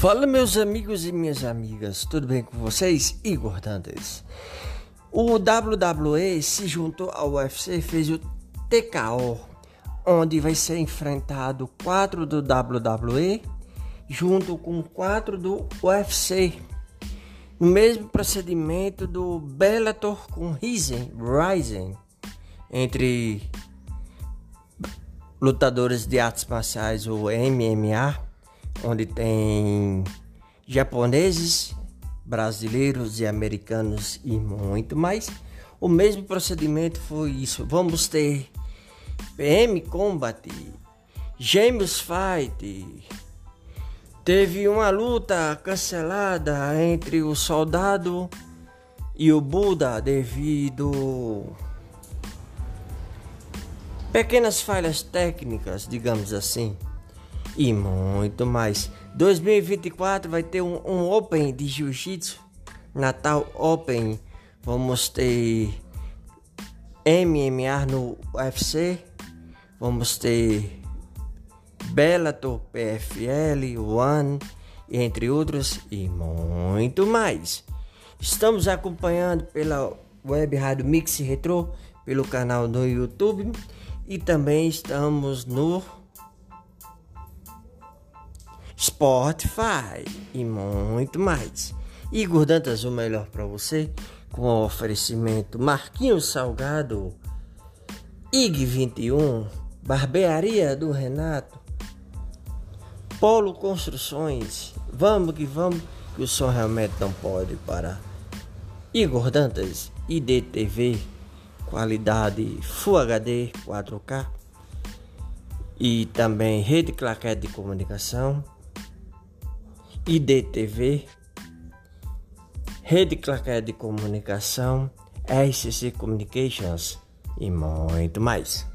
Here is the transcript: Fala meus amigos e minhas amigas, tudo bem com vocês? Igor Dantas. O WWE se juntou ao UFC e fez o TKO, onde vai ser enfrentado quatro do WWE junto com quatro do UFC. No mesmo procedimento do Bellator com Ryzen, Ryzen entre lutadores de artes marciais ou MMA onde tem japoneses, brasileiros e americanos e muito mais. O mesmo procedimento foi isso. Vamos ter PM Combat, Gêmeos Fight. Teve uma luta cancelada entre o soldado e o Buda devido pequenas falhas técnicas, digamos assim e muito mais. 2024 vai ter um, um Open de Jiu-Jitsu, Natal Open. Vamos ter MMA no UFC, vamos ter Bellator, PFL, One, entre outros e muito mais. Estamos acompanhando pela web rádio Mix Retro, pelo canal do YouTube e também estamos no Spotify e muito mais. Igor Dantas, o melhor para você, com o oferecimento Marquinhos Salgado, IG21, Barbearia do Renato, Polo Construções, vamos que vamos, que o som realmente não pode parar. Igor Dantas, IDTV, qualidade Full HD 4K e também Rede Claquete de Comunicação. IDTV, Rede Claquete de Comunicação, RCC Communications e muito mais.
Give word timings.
Fala 0.00 0.28
meus 0.28 0.56
amigos 0.56 1.04
e 1.04 1.10
minhas 1.10 1.42
amigas, 1.42 2.04
tudo 2.04 2.28
bem 2.28 2.44
com 2.44 2.56
vocês? 2.56 3.18
Igor 3.24 3.60
Dantas. 3.60 4.22
O 5.10 5.32
WWE 5.34 6.40
se 6.40 6.68
juntou 6.68 7.10
ao 7.10 7.32
UFC 7.32 7.78
e 7.78 7.82
fez 7.82 8.08
o 8.08 8.20
TKO, 8.68 9.40
onde 10.06 10.38
vai 10.38 10.54
ser 10.54 10.78
enfrentado 10.78 11.68
quatro 11.82 12.24
do 12.24 12.38
WWE 12.38 13.42
junto 14.08 14.56
com 14.56 14.84
quatro 14.84 15.36
do 15.36 15.66
UFC. 15.82 16.52
No 17.58 17.66
mesmo 17.66 18.08
procedimento 18.08 19.04
do 19.04 19.40
Bellator 19.40 20.28
com 20.30 20.52
Ryzen, 20.52 21.10
Ryzen 21.18 21.96
entre 22.70 23.50
lutadores 25.40 26.06
de 26.06 26.20
artes 26.20 26.44
marciais 26.44 27.08
ou 27.08 27.24
MMA 27.24 28.27
onde 28.84 29.06
tem 29.06 30.04
japoneses, 30.66 31.74
brasileiros 32.24 33.20
e 33.20 33.26
americanos 33.26 34.20
e 34.24 34.36
muito 34.36 34.96
mais. 34.96 35.30
O 35.80 35.88
mesmo 35.88 36.24
procedimento 36.24 37.00
foi 37.00 37.30
isso. 37.30 37.64
Vamos 37.64 38.08
ter 38.08 38.50
PM 39.36 39.80
Combat, 39.80 40.48
Gêmeos 41.38 42.00
Fight. 42.00 43.04
Teve 44.24 44.68
uma 44.68 44.90
luta 44.90 45.58
cancelada 45.62 46.74
entre 46.82 47.22
o 47.22 47.34
soldado 47.34 48.28
e 49.16 49.32
o 49.32 49.40
Buda 49.40 50.00
devido 50.00 51.46
pequenas 54.12 54.60
falhas 54.60 55.02
técnicas, 55.02 55.88
digamos 55.88 56.32
assim 56.34 56.76
e 57.58 57.74
muito 57.74 58.46
mais. 58.46 58.90
2024 59.16 60.30
vai 60.30 60.44
ter 60.44 60.62
um, 60.62 60.80
um 60.86 61.10
Open 61.10 61.52
de 61.52 61.66
Jiu-Jitsu, 61.66 62.38
Natal 62.94 63.50
Open. 63.52 64.18
Vamos 64.62 65.08
ter 65.08 65.74
MMA 67.04 67.86
no 67.90 68.16
UFC, 68.32 68.98
vamos 69.80 70.16
ter 70.18 70.80
Bellator, 71.90 72.60
PFL, 72.72 73.76
One, 73.78 74.38
entre 74.88 75.28
outros 75.28 75.80
e 75.90 76.08
muito 76.08 77.06
mais. 77.06 77.64
Estamos 78.20 78.68
acompanhando 78.68 79.44
pela 79.44 79.98
web 80.24 80.54
rádio 80.56 80.84
Mix 80.84 81.18
Retro, 81.18 81.72
pelo 82.04 82.24
canal 82.24 82.68
do 82.68 82.86
YouTube 82.86 83.50
e 84.06 84.18
também 84.18 84.68
estamos 84.68 85.44
no 85.44 85.82
Spotify 88.78 90.04
e 90.32 90.44
muito 90.44 91.18
mais. 91.18 91.74
Igor 92.12 92.46
Dantas, 92.46 92.84
o 92.84 92.90
melhor 92.92 93.26
para 93.26 93.44
você, 93.44 93.90
com 94.30 94.42
o 94.42 94.64
oferecimento 94.64 95.58
Marquinhos 95.58 96.26
Salgado, 96.30 97.12
IG21, 98.32 99.46
Barbearia 99.82 100.76
do 100.76 100.92
Renato, 100.92 101.58
Polo 103.18 103.52
Construções, 103.52 104.74
vamos 104.92 105.34
que 105.34 105.44
vamos, 105.44 105.82
que 106.14 106.22
o 106.22 106.28
som 106.28 106.48
realmente 106.48 106.94
não 107.00 107.12
pode 107.14 107.56
parar. 107.56 108.00
Igor 108.94 109.30
Dantas, 109.30 109.90
IDTV, 110.08 110.98
qualidade 111.66 112.60
Full 112.62 112.96
HD 112.98 113.50
4K 113.66 114.26
e 115.80 116.06
também 116.06 116.62
Rede 116.62 116.92
Claquete 116.92 117.48
de 117.48 117.48
Comunicação. 117.48 118.42
IDTV, 120.08 121.04
Rede 122.82 123.16
Claquete 123.16 123.66
de 123.66 123.72
Comunicação, 123.74 124.90
RCC 125.26 125.90
Communications 125.90 126.98
e 127.38 127.50
muito 127.50 128.18
mais. 128.18 128.66